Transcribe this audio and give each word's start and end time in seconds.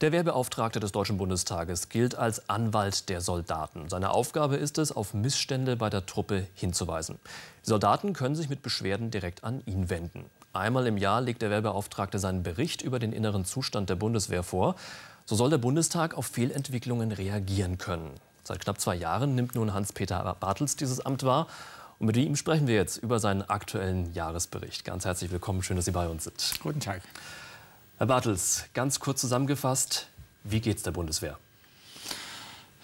Der 0.00 0.12
Wehrbeauftragte 0.12 0.78
des 0.78 0.92
Deutschen 0.92 1.16
Bundestages 1.16 1.88
gilt 1.88 2.14
als 2.14 2.48
Anwalt 2.48 3.08
der 3.08 3.20
Soldaten. 3.20 3.88
Seine 3.88 4.10
Aufgabe 4.10 4.54
ist 4.54 4.78
es, 4.78 4.92
auf 4.92 5.12
Missstände 5.12 5.74
bei 5.74 5.90
der 5.90 6.06
Truppe 6.06 6.46
hinzuweisen. 6.54 7.18
Die 7.64 7.70
Soldaten 7.70 8.12
können 8.12 8.36
sich 8.36 8.48
mit 8.48 8.62
Beschwerden 8.62 9.10
direkt 9.10 9.42
an 9.42 9.60
ihn 9.66 9.90
wenden. 9.90 10.26
Einmal 10.52 10.86
im 10.86 10.98
Jahr 10.98 11.20
legt 11.20 11.42
der 11.42 11.50
Wehrbeauftragte 11.50 12.20
seinen 12.20 12.44
Bericht 12.44 12.80
über 12.80 13.00
den 13.00 13.12
inneren 13.12 13.44
Zustand 13.44 13.90
der 13.90 13.96
Bundeswehr 13.96 14.44
vor. 14.44 14.76
So 15.26 15.34
soll 15.34 15.50
der 15.50 15.58
Bundestag 15.58 16.16
auf 16.16 16.26
Fehlentwicklungen 16.26 17.10
reagieren 17.10 17.76
können. 17.76 18.12
Seit 18.44 18.60
knapp 18.60 18.80
zwei 18.80 18.94
Jahren 18.94 19.34
nimmt 19.34 19.56
nun 19.56 19.74
Hans-Peter 19.74 20.36
Bartels 20.38 20.76
dieses 20.76 21.04
Amt 21.04 21.24
wahr. 21.24 21.48
Und 21.98 22.06
mit 22.06 22.16
ihm 22.16 22.36
sprechen 22.36 22.68
wir 22.68 22.76
jetzt 22.76 22.98
über 22.98 23.18
seinen 23.18 23.42
aktuellen 23.42 24.14
Jahresbericht. 24.14 24.84
Ganz 24.84 25.04
herzlich 25.04 25.32
willkommen, 25.32 25.64
schön, 25.64 25.74
dass 25.74 25.86
Sie 25.86 25.90
bei 25.90 26.06
uns 26.06 26.22
sind. 26.22 26.60
Guten 26.62 26.78
Tag. 26.78 27.02
Herr 27.98 28.06
Bartels, 28.06 28.66
ganz 28.74 29.00
kurz 29.00 29.20
zusammengefasst, 29.22 30.06
wie 30.44 30.60
geht 30.60 30.76
es 30.76 30.84
der 30.84 30.92
Bundeswehr? 30.92 31.36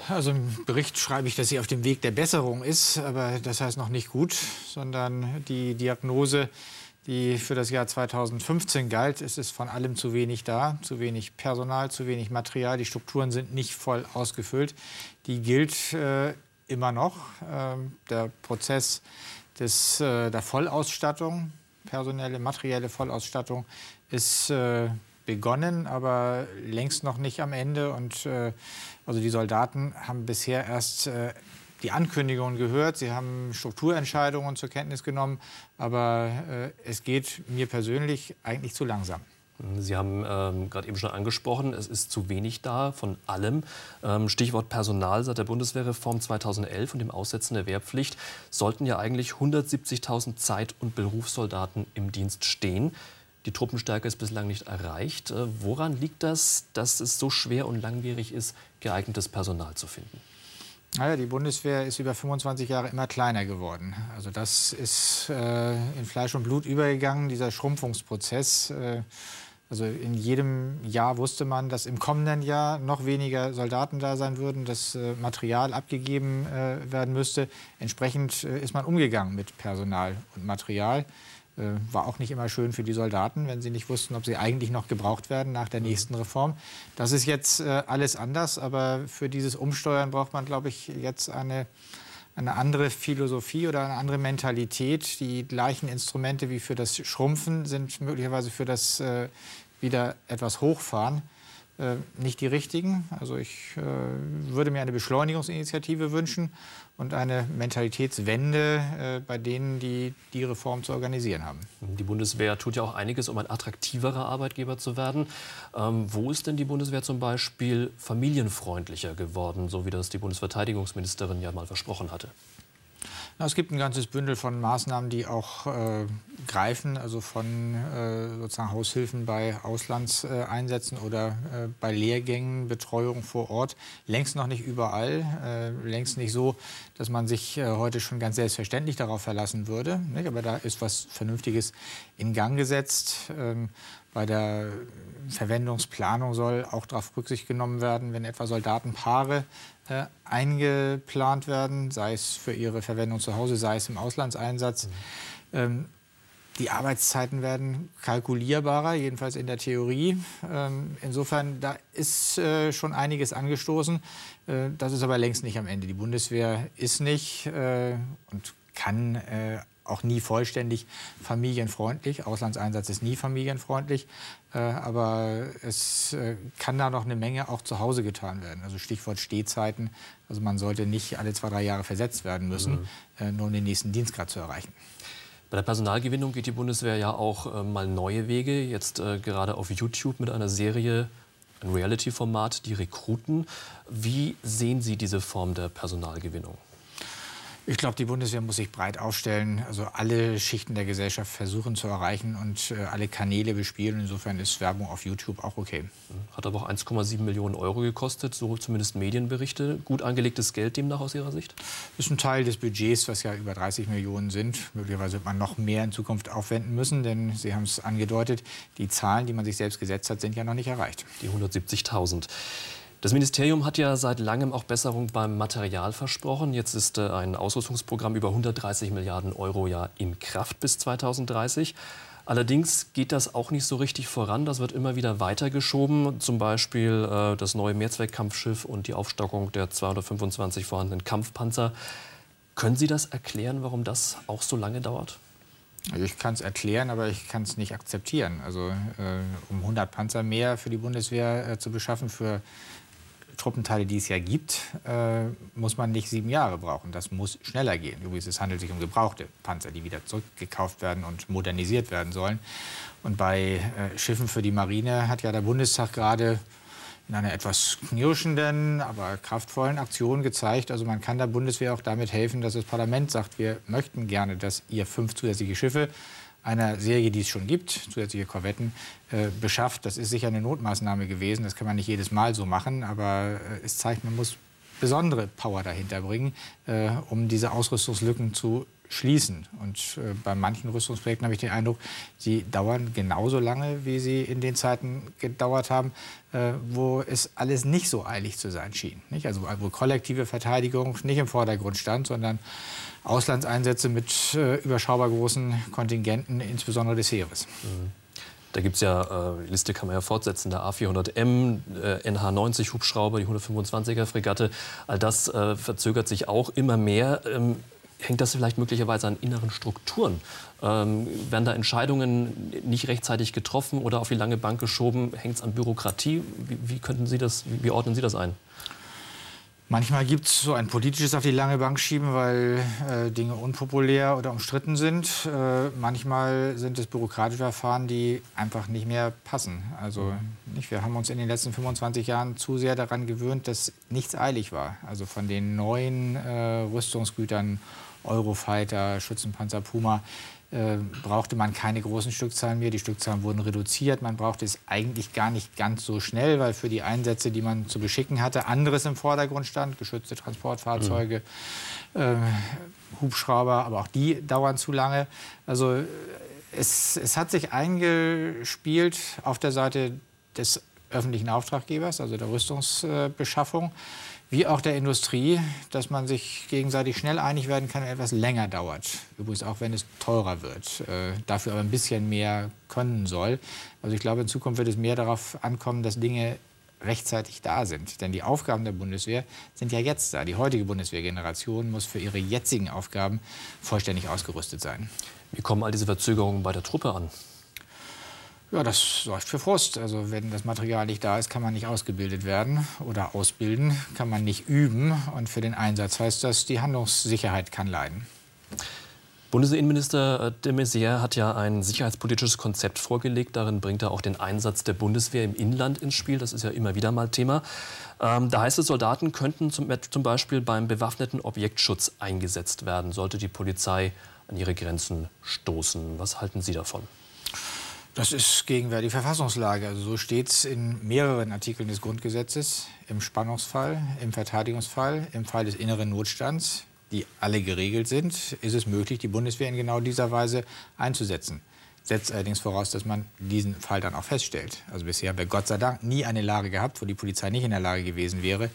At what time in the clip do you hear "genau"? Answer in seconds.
439.56-439.79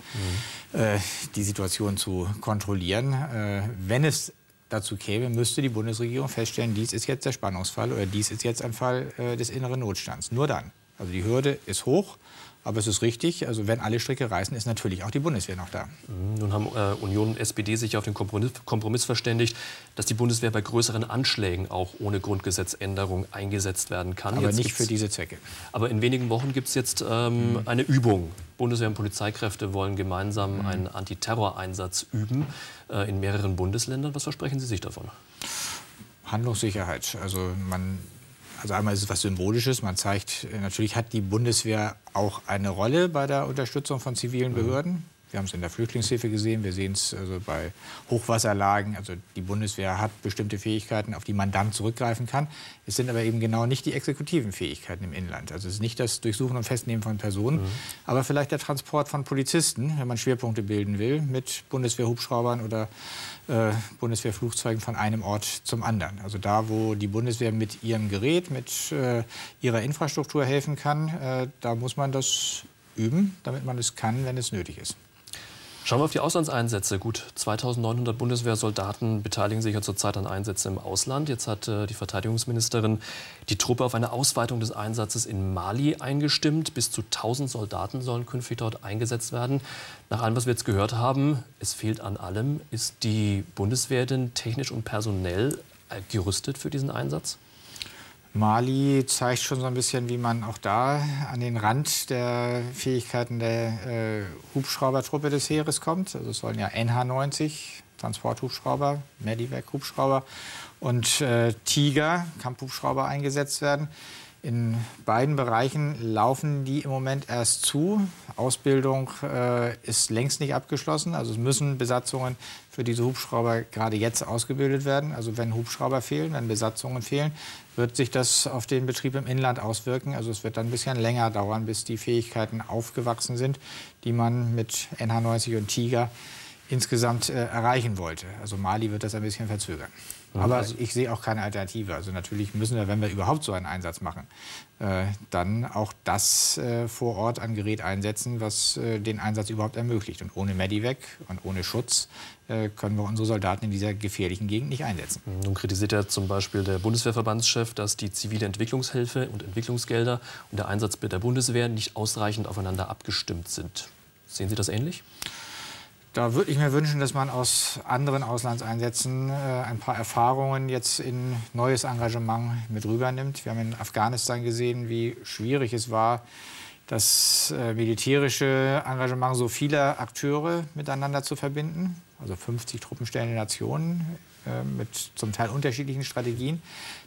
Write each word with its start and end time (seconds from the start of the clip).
mhm. 0.74 0.80
äh, 0.80 1.00
die 1.36 1.44
Situation 1.44 1.96
zu 1.96 2.28
kontrollieren. 2.42 3.14
Äh, 3.14 3.62
wenn 3.88 4.04
es 4.04 4.34
dazu 4.70 4.96
käme, 4.96 5.30
müsste 5.30 5.62
die 5.62 5.70
Bundesregierung 5.70 6.30
feststellen, 6.30 6.74
dies 6.74 6.94
ist 6.94 7.08
jetzt 7.08 7.26
der 7.26 7.32
Spannungsfall 7.32 7.92
oder 7.92 8.06
dies 8.06 8.32
ist 8.32 8.44
jetzt 8.44 8.64
ein 8.64 8.74
Fall 8.74 9.12
äh, 9.18 9.36
des 9.36 9.50
inneren 9.50 9.80
Notstands. 9.80 10.32
Nur 10.32 10.48
dann. 10.48 10.72
Also 11.00 11.12
die 11.12 11.24
Hürde 11.24 11.58
ist 11.66 11.86
hoch. 11.86 12.18
Aber 12.66 12.78
es 12.78 12.88
ist 12.88 13.02
richtig, 13.02 13.48
also 13.48 13.68
wenn 13.68 13.80
alle 13.80 14.02
Stricke 14.02 14.30
reißen, 14.30 14.56
ist 14.56 14.68
natürlich 14.68 15.04
auch 15.06 15.12
die 15.12 15.20
Bundeswehr 15.20 15.56
noch 15.56 15.70
da. 15.70 15.86
Mhm. 16.08 16.36
Nun 16.40 16.54
haben 16.54 16.68
äh, 16.68 16.94
Union 17.02 17.30
und 17.30 17.40
SPD 17.40 17.78
sich 17.78 17.96
auf 17.96 18.04
den 18.04 18.14
Kompromiss, 18.14 18.52
Kompromiss, 18.66 19.06
verständigt, 19.06 19.56
dass 19.96 20.06
die 20.06 20.14
Bundeswehr 20.14 20.52
bei 20.52 20.60
größeren 20.60 21.10
Anschlägen 21.10 21.72
auch 21.72 21.94
ohne 22.00 22.20
Grundgesetzänderung 22.20 23.26
eingesetzt 23.32 23.92
werden 23.92 24.16
kann. 24.16 24.38
Aber 24.38 24.48
jetzt 24.48 24.58
nicht 24.58 24.74
für 24.74 24.86
diese 24.86 25.10
Zwecke. 25.10 25.38
Aber 25.72 25.90
in 25.90 26.02
wenigen 26.02 26.30
Wochen 26.30 26.52
gibt 26.52 26.68
es 26.68 26.76
jetzt 26.76 27.04
ähm, 27.10 27.54
mhm. 27.54 27.62
eine 27.66 27.82
Übung. 27.84 28.30
Bundeswehr 28.58 28.90
und 28.90 28.96
Polizeikräfte 28.96 29.74
wollen 29.74 29.96
gemeinsam 29.96 30.60
mhm. 30.60 30.66
einen 30.66 30.88
Antiterroreinsatz 30.90 32.08
üben 32.12 32.46
äh, 32.90 33.10
in 33.10 33.22
mehreren 33.22 33.56
Bundesländern. 33.56 34.14
Was 34.14 34.24
versprechen 34.24 34.60
Sie 34.60 34.68
sich 34.68 34.82
davon? 34.82 35.06
Handlungssicherheit. 36.26 37.18
Also 37.22 37.52
man 37.70 38.00
also 38.62 38.74
einmal 38.74 38.94
ist 38.94 39.04
es 39.04 39.10
was 39.10 39.22
Symbolisches. 39.22 39.82
Man 39.82 39.96
zeigt, 39.96 40.48
äh, 40.52 40.60
natürlich 40.60 40.96
hat 40.96 41.14
die 41.14 41.22
Bundeswehr 41.22 41.96
auch 42.14 42.42
eine 42.48 42.70
Rolle 42.70 43.10
bei 43.10 43.28
der 43.28 43.48
Unterstützung 43.48 44.00
von 44.00 44.16
zivilen 44.16 44.52
mhm. 44.52 44.56
Behörden. 44.56 45.06
Wir 45.32 45.38
haben 45.38 45.46
es 45.46 45.54
in 45.54 45.62
der 45.62 45.70
Flüchtlingshilfe 45.70 46.30
gesehen, 46.30 46.64
wir 46.64 46.74
sehen 46.74 46.94
es 46.94 47.14
also 47.14 47.40
bei 47.46 47.72
Hochwasserlagen. 48.10 48.96
Also 48.96 49.14
die 49.36 49.42
Bundeswehr 49.42 50.00
hat 50.00 50.10
bestimmte 50.24 50.58
Fähigkeiten, 50.58 51.14
auf 51.14 51.24
die 51.24 51.34
man 51.34 51.52
dann 51.52 51.72
zurückgreifen 51.72 52.26
kann. 52.26 52.48
Es 52.88 52.96
sind 52.96 53.10
aber 53.10 53.22
eben 53.22 53.40
genau 53.40 53.68
nicht 53.68 53.86
die 53.86 53.94
exekutiven 53.94 54.52
Fähigkeiten 54.52 55.04
im 55.04 55.14
Inland. 55.14 55.52
Also 55.52 55.68
es 55.68 55.76
ist 55.76 55.82
nicht 55.82 56.00
das 56.00 56.22
Durchsuchen 56.22 56.58
und 56.58 56.64
Festnehmen 56.64 57.04
von 57.04 57.18
Personen, 57.18 57.62
mhm. 57.62 57.68
aber 58.06 58.24
vielleicht 58.24 58.52
der 58.52 58.60
Transport 58.60 59.08
von 59.08 59.24
Polizisten, 59.24 59.94
wenn 60.00 60.08
man 60.08 60.18
Schwerpunkte 60.18 60.64
bilden 60.64 60.98
will, 60.98 61.22
mit 61.22 61.64
Bundeswehrhubschraubern 61.70 62.62
oder 62.62 62.88
äh, 63.48 63.72
Bundeswehrflugzeugen 64.00 64.82
von 64.82 64.96
einem 64.96 65.22
Ort 65.22 65.46
zum 65.46 65.84
anderen. 65.84 66.20
Also 66.22 66.40
da, 66.40 66.70
wo 66.70 66.96
die 66.96 67.08
Bundeswehr 67.08 67.52
mit 67.52 67.84
ihrem 67.84 68.10
Gerät, 68.10 68.50
mit 68.50 68.92
äh, 68.92 69.24
ihrer 69.62 69.82
Infrastruktur 69.82 70.44
helfen 70.44 70.76
kann, 70.76 71.10
äh, 71.10 71.48
da 71.62 71.76
muss 71.76 71.98
man 71.98 72.12
das 72.12 72.64
üben, 72.96 73.38
damit 73.44 73.66
man 73.66 73.78
es 73.78 73.96
kann, 73.96 74.26
wenn 74.26 74.38
es 74.38 74.52
nötig 74.52 74.78
ist. 74.78 74.96
Schauen 75.84 76.00
wir 76.00 76.06
auf 76.06 76.12
die 76.12 76.20
Auslandseinsätze. 76.20 77.00
Gut 77.00 77.26
2900 77.36 78.16
Bundeswehrsoldaten 78.16 79.24
beteiligen 79.24 79.62
sich 79.62 79.74
ja 79.74 79.82
zurzeit 79.82 80.18
an 80.18 80.28
Einsätzen 80.28 80.74
im 80.74 80.78
Ausland. 80.78 81.30
Jetzt 81.30 81.48
hat 81.48 81.68
äh, 81.68 81.88
die 81.88 81.94
Verteidigungsministerin 81.94 83.02
die 83.50 83.58
Truppe 83.58 83.84
auf 83.84 83.96
eine 83.96 84.12
Ausweitung 84.12 84.60
des 84.60 84.72
Einsatzes 84.72 85.26
in 85.26 85.54
Mali 85.54 85.96
eingestimmt. 86.00 86.74
Bis 86.76 86.92
zu 86.92 87.02
1000 87.02 87.50
Soldaten 87.50 88.02
sollen 88.02 88.26
künftig 88.26 88.60
dort 88.60 88.84
eingesetzt 88.84 89.32
werden. 89.32 89.62
Nach 90.10 90.22
allem, 90.22 90.36
was 90.36 90.46
wir 90.46 90.54
jetzt 90.54 90.66
gehört 90.66 90.94
haben, 90.94 91.44
es 91.60 91.74
fehlt 91.74 92.02
an 92.02 92.18
allem. 92.18 92.62
Ist 92.70 93.04
die 93.04 93.44
Bundeswehr 93.56 94.06
denn 94.06 94.34
technisch 94.36 94.72
und 94.72 94.84
personell 94.86 95.60
äh, 95.90 96.02
gerüstet 96.12 96.58
für 96.58 96.70
diesen 96.70 96.92
Einsatz? 96.92 97.38
Mali 98.34 99.06
zeigt 99.08 99.42
schon 99.42 99.60
so 99.60 99.66
ein 99.66 99.74
bisschen, 99.74 100.08
wie 100.08 100.18
man 100.18 100.44
auch 100.44 100.58
da 100.58 101.02
an 101.32 101.40
den 101.40 101.58
Rand 101.58 102.10
der 102.10 102.62
Fähigkeiten 102.74 103.40
der 103.40 103.88
äh, 103.88 104.24
Hubschraubertruppe 104.54 105.30
des 105.30 105.50
Heeres 105.50 105.82
kommt. 105.82 106.16
Also 106.16 106.30
es 106.30 106.38
sollen 106.38 106.60
ja 106.60 106.68
NH-90 106.68 107.52
Transporthubschrauber, 107.98 109.02
Medivac-Hubschrauber 109.20 110.24
und 110.80 111.22
äh, 111.22 111.54
Tiger, 111.66 112.26
Kampfhubschrauber 112.42 113.06
eingesetzt 113.06 113.62
werden. 113.62 113.90
In 114.42 114.78
beiden 115.06 115.36
Bereichen 115.36 115.98
laufen 116.02 116.64
die 116.64 116.82
im 116.82 116.90
Moment 116.90 117.28
erst 117.28 117.66
zu. 117.66 118.08
Ausbildung 118.38 119.10
äh, 119.22 119.76
ist 119.84 120.12
längst 120.12 120.40
nicht 120.40 120.54
abgeschlossen. 120.54 121.14
Also 121.14 121.32
es 121.32 121.38
müssen 121.38 121.78
Besatzungen 121.78 122.38
für 122.72 122.86
diese 122.86 123.04
Hubschrauber 123.04 123.64
gerade 123.64 123.98
jetzt 123.98 124.26
ausgebildet 124.26 124.86
werden. 124.86 125.12
Also 125.12 125.36
wenn 125.36 125.54
Hubschrauber 125.54 126.02
fehlen, 126.02 126.32
wenn 126.32 126.48
Besatzungen 126.48 127.02
fehlen, 127.02 127.34
wird 127.76 127.98
sich 127.98 128.12
das 128.12 128.48
auf 128.48 128.66
den 128.66 128.86
Betrieb 128.86 129.16
im 129.16 129.28
Inland 129.28 129.60
auswirken. 129.60 130.16
Also 130.16 130.32
es 130.32 130.46
wird 130.46 130.56
dann 130.56 130.68
ein 130.68 130.72
bisschen 130.72 130.98
länger 130.98 131.30
dauern, 131.32 131.66
bis 131.66 131.84
die 131.84 131.98
Fähigkeiten 131.98 132.62
aufgewachsen 132.62 133.36
sind, 133.36 133.60
die 134.06 134.14
man 134.14 134.56
mit 134.56 134.88
NH90 135.00 135.58
und 135.58 135.68
Tiger 135.68 136.10
insgesamt 136.70 137.30
äh, 137.30 137.46
erreichen 137.46 137.98
wollte. 137.98 138.26
Also 138.42 138.56
Mali 138.56 138.92
wird 138.92 139.04
das 139.04 139.16
ein 139.16 139.24
bisschen 139.24 139.48
verzögern. 139.48 139.90
Mhm. 140.34 140.42
Aber 140.42 140.58
also 140.58 140.76
ich 140.78 140.94
sehe 140.94 141.12
auch 141.12 141.22
keine 141.22 141.42
Alternative. 141.42 141.96
Also 141.96 142.12
natürlich 142.12 142.54
müssen 142.54 142.78
wir, 142.78 142.88
wenn 142.88 143.02
wir 143.02 143.10
überhaupt 143.10 143.44
so 143.44 143.54
einen 143.54 143.66
Einsatz 143.66 144.02
machen, 144.02 144.28
äh, 144.80 145.06
dann 145.32 145.66
auch 145.66 145.94
das 146.04 146.58
äh, 146.60 146.88
vor 146.88 147.16
Ort 147.16 147.40
an 147.40 147.56
Gerät 147.56 147.82
einsetzen, 147.82 148.40
was 148.40 148.78
äh, 148.78 149.00
den 149.00 149.20
Einsatz 149.20 149.50
überhaupt 149.50 149.76
ermöglicht. 149.76 150.22
Und 150.22 150.32
ohne 150.36 150.54
Medivac 150.54 150.98
und 151.28 151.40
ohne 151.44 151.64
Schutz 151.64 152.08
äh, 152.48 152.70
können 152.70 152.96
wir 152.96 153.04
unsere 153.04 153.26
Soldaten 153.26 153.66
in 153.66 153.72
dieser 153.72 153.96
gefährlichen 153.96 154.48
Gegend 154.48 154.70
nicht 154.70 154.84
einsetzen. 154.84 155.22
Mhm. 155.26 155.40
Nun 155.42 155.54
kritisiert 155.56 155.92
ja 155.92 156.08
zum 156.08 156.28
Beispiel 156.28 156.64
der 156.64 156.78
Bundeswehrverbandschef, 156.78 157.74
dass 157.74 157.98
die 157.98 158.12
zivile 158.12 158.46
Entwicklungshilfe 158.46 159.28
und 159.30 159.42
Entwicklungsgelder 159.42 160.22
und 160.52 160.60
der 160.60 160.68
Einsatz 160.68 161.00
der 161.00 161.20
Bundeswehr 161.20 161.68
nicht 161.68 161.96
ausreichend 161.96 162.48
aufeinander 162.48 162.90
abgestimmt 162.90 163.48
sind. 163.48 163.90
Sehen 164.28 164.50
Sie 164.50 164.56
das 164.56 164.70
ähnlich? 164.70 165.04
Da 166.14 166.34
würde 166.34 166.50
ich 166.50 166.58
mir 166.58 166.74
wünschen, 166.74 167.00
dass 167.00 167.14
man 167.14 167.30
aus 167.30 167.80
anderen 167.84 168.24
Auslandseinsätzen 168.24 169.30
äh, 169.30 169.34
ein 169.34 169.78
paar 169.78 169.96
Erfahrungen 169.96 170.68
jetzt 170.68 171.00
in 171.00 171.36
neues 171.54 171.84
Engagement 171.84 172.70
mit 172.70 172.84
rübernimmt. 172.86 173.46
Wir 173.46 173.52
haben 173.52 173.62
in 173.62 173.76
Afghanistan 173.80 174.44
gesehen, 174.44 174.90
wie 174.90 175.16
schwierig 175.24 175.72
es 175.72 175.92
war, 175.92 176.24
das 176.88 177.54
äh, 177.56 177.76
militärische 177.76 178.82
Engagement 178.88 179.36
so 179.36 179.48
vieler 179.48 180.00
Akteure 180.00 180.64
miteinander 180.74 181.22
zu 181.22 181.36
verbinden. 181.36 182.02
Also 182.20 182.36
50 182.36 182.82
truppenstellende 182.82 183.36
Nationen 183.36 184.18
äh, 184.48 184.64
mit 184.64 185.12
zum 185.14 185.32
Teil 185.32 185.50
unterschiedlichen 185.50 186.04
Strategien. 186.04 186.60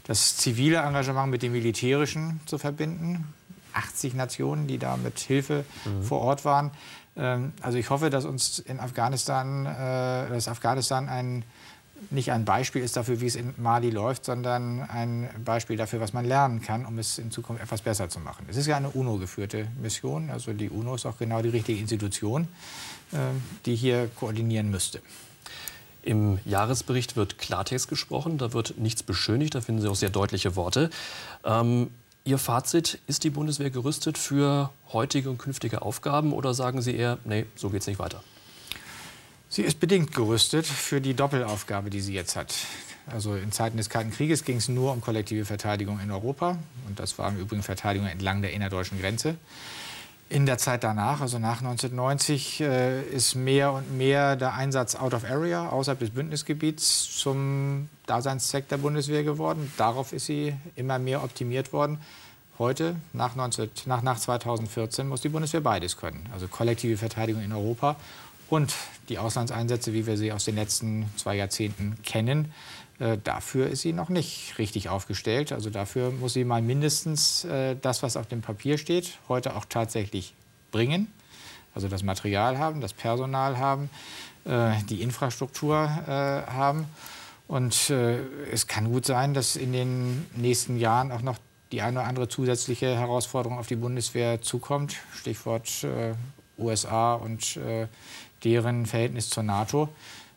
Das 0.04 0.36
zivile 0.36 0.78
Engagement 0.78 1.32
mit 1.32 1.42
dem 1.42 1.50
militärischen 1.50 2.40
zu 2.46 2.56
verbinden. 2.56 3.34
80 3.74 4.14
Nationen, 4.14 4.66
die 4.66 4.78
da 4.78 4.96
mit 4.96 5.18
Hilfe 5.18 5.64
mhm. 5.84 6.02
vor 6.02 6.20
Ort 6.20 6.44
waren. 6.44 6.70
Ähm, 7.16 7.52
also 7.60 7.78
ich 7.78 7.90
hoffe, 7.90 8.10
dass 8.10 8.24
uns 8.24 8.58
in 8.58 8.80
Afghanistan, 8.80 9.66
äh, 9.66 10.28
dass 10.30 10.48
Afghanistan 10.48 11.08
ein, 11.08 11.44
nicht 12.10 12.32
ein 12.32 12.44
Beispiel 12.44 12.82
ist 12.82 12.96
dafür, 12.96 13.20
wie 13.20 13.26
es 13.26 13.36
in 13.36 13.54
Mali 13.58 13.90
läuft, 13.90 14.24
sondern 14.24 14.82
ein 14.82 15.28
Beispiel 15.44 15.76
dafür, 15.76 16.00
was 16.00 16.12
man 16.12 16.24
lernen 16.24 16.60
kann, 16.60 16.84
um 16.84 16.98
es 16.98 17.18
in 17.18 17.30
Zukunft 17.30 17.62
etwas 17.62 17.82
besser 17.82 18.08
zu 18.08 18.18
machen. 18.18 18.46
Es 18.48 18.56
ist 18.56 18.66
ja 18.66 18.76
eine 18.76 18.90
UNO-geführte 18.90 19.68
Mission, 19.80 20.30
also 20.30 20.52
die 20.52 20.68
UNO 20.68 20.96
ist 20.96 21.06
auch 21.06 21.18
genau 21.18 21.42
die 21.42 21.50
richtige 21.50 21.80
Institution, 21.80 22.48
äh, 23.12 23.18
die 23.66 23.76
hier 23.76 24.08
koordinieren 24.16 24.70
müsste. 24.70 25.00
Im 26.02 26.40
Jahresbericht 26.44 27.14
wird 27.14 27.38
Klartext 27.38 27.88
gesprochen, 27.88 28.36
da 28.36 28.52
wird 28.52 28.76
nichts 28.76 29.04
beschönigt, 29.04 29.54
da 29.54 29.60
finden 29.60 29.82
Sie 29.82 29.88
auch 29.88 29.94
sehr 29.94 30.10
deutliche 30.10 30.56
Worte. 30.56 30.90
Ähm, 31.44 31.90
Ihr 32.24 32.38
Fazit, 32.38 33.00
ist 33.08 33.24
die 33.24 33.30
Bundeswehr 33.30 33.70
gerüstet 33.70 34.16
für 34.16 34.70
heutige 34.92 35.28
und 35.28 35.38
künftige 35.38 35.82
Aufgaben 35.82 36.32
oder 36.32 36.54
sagen 36.54 36.80
Sie 36.80 36.94
eher, 36.94 37.18
nee, 37.24 37.46
so 37.56 37.70
geht 37.70 37.80
es 37.80 37.88
nicht 37.88 37.98
weiter? 37.98 38.22
Sie 39.48 39.62
ist 39.62 39.80
bedingt 39.80 40.14
gerüstet 40.14 40.64
für 40.64 41.00
die 41.00 41.14
Doppelaufgabe, 41.14 41.90
die 41.90 42.00
sie 42.00 42.14
jetzt 42.14 42.36
hat. 42.36 42.54
Also 43.06 43.34
in 43.34 43.50
Zeiten 43.50 43.76
des 43.76 43.90
Kalten 43.90 44.12
Krieges 44.12 44.44
ging 44.44 44.58
es 44.58 44.68
nur 44.68 44.92
um 44.92 45.00
kollektive 45.00 45.44
Verteidigung 45.44 45.98
in 46.00 46.10
Europa. 46.10 46.58
Und 46.88 47.00
das 47.00 47.18
war 47.18 47.28
im 47.28 47.38
Übrigen 47.38 47.62
Verteidigung 47.62 48.06
entlang 48.06 48.40
der 48.40 48.52
innerdeutschen 48.52 49.00
Grenze. 49.00 49.36
In 50.32 50.46
der 50.46 50.56
Zeit 50.56 50.82
danach, 50.82 51.20
also 51.20 51.38
nach 51.38 51.58
1990, 51.58 52.62
äh, 52.62 53.02
ist 53.02 53.34
mehr 53.34 53.74
und 53.74 53.98
mehr 53.98 54.34
der 54.34 54.54
Einsatz 54.54 54.94
out 54.94 55.12
of 55.12 55.24
area, 55.24 55.68
außerhalb 55.68 55.98
des 55.98 56.08
Bündnisgebiets, 56.08 57.18
zum 57.18 57.90
Daseinszweck 58.06 58.66
der 58.70 58.78
Bundeswehr 58.78 59.24
geworden. 59.24 59.70
Darauf 59.76 60.14
ist 60.14 60.24
sie 60.24 60.54
immer 60.74 60.98
mehr 60.98 61.22
optimiert 61.22 61.74
worden. 61.74 61.98
Heute, 62.58 62.96
nach, 63.12 63.36
19, 63.36 63.68
nach, 63.84 64.00
nach 64.00 64.18
2014, 64.18 65.06
muss 65.06 65.20
die 65.20 65.28
Bundeswehr 65.28 65.60
beides 65.60 65.98
können. 65.98 66.26
Also 66.32 66.48
kollektive 66.48 66.96
Verteidigung 66.96 67.42
in 67.42 67.52
Europa 67.52 67.96
und 68.48 68.72
die 69.10 69.18
Auslandseinsätze, 69.18 69.92
wie 69.92 70.06
wir 70.06 70.16
sie 70.16 70.32
aus 70.32 70.46
den 70.46 70.54
letzten 70.54 71.10
zwei 71.18 71.36
Jahrzehnten 71.36 71.98
kennen. 72.04 72.54
Äh, 73.02 73.18
dafür 73.22 73.66
ist 73.66 73.82
sie 73.82 73.92
noch 73.92 74.08
nicht 74.08 74.58
richtig 74.58 74.88
aufgestellt. 74.88 75.50
Also 75.50 75.70
dafür 75.70 76.12
muss 76.12 76.34
sie 76.34 76.44
mal 76.44 76.62
mindestens 76.62 77.44
äh, 77.44 77.74
das, 77.80 78.02
was 78.04 78.16
auf 78.16 78.28
dem 78.28 78.42
Papier 78.42 78.78
steht, 78.78 79.18
heute 79.28 79.56
auch 79.56 79.64
tatsächlich 79.68 80.34
bringen. 80.70 81.12
Also 81.74 81.88
das 81.88 82.04
Material 82.04 82.58
haben, 82.58 82.80
das 82.80 82.92
Personal 82.92 83.58
haben, 83.58 83.90
äh, 84.44 84.74
die 84.88 85.02
Infrastruktur 85.02 85.76
haben. 85.76 86.86
Und 87.48 87.90
es 87.90 88.66
kann 88.66 88.90
gut 88.90 89.04
sein, 89.04 89.34
dass 89.34 89.56
in 89.56 89.72
den 89.72 90.26
nächsten 90.34 90.78
Jahren 90.78 91.12
auch 91.12 91.20
noch 91.20 91.36
die 91.70 91.82
eine 91.82 91.98
oder 91.98 92.08
andere 92.08 92.28
zusätzliche 92.28 92.96
Herausforderung 92.96 93.58
auf 93.58 93.66
die 93.66 93.76
Bundeswehr 93.76 94.40
zukommt. 94.40 94.96
Stichwort 95.12 95.86
USA 96.56 97.14
und 97.14 97.58
deren 98.42 98.86
Verhältnis 98.86 99.28
zur 99.28 99.42
NATO. 99.42 99.90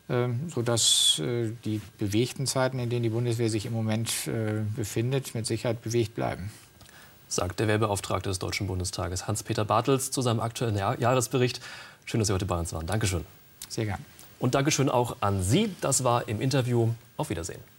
Ähm, 0.08 0.52
sodass 0.54 1.20
äh, 1.20 1.52
die 1.66 1.82
bewegten 1.98 2.46
Zeiten, 2.46 2.78
in 2.78 2.92
denen 2.92 3.02
die 3.02 3.10
Bundeswehr 3.10 3.50
sich 3.50 3.66
im 3.66 3.74
Moment 3.74 4.28
äh, 4.28 4.62
befindet, 4.76 5.34
mit 5.34 5.48
Sicherheit 5.48 5.82
bewegt 5.82 6.14
bleiben. 6.14 6.52
Sagt 7.28 7.60
der 7.60 7.68
Wehrbeauftragte 7.68 8.30
des 8.30 8.38
Deutschen 8.38 8.68
Bundestages 8.68 9.28
Hans-Peter 9.28 9.66
Bartels 9.66 10.12
zu 10.12 10.22
seinem 10.22 10.42
aktuellen 10.42 10.78
Jahresbericht. 10.78 11.60
Schön, 12.06 12.20
dass 12.20 12.28
Sie 12.28 12.34
heute 12.34 12.46
bei 12.46 12.58
uns 12.58 12.72
waren. 12.72 12.86
Dankeschön. 12.86 13.26
Sehr 13.68 13.86
gern. 13.86 14.00
Und 14.38 14.54
Dankeschön 14.54 14.90
auch 14.90 15.18
an 15.22 15.42
Sie. 15.42 15.74
Das 15.82 16.04
war 16.04 16.28
im 16.28 16.40
Interview. 16.40 16.90
Auf 17.18 17.30
Wiedersehen. 17.32 17.75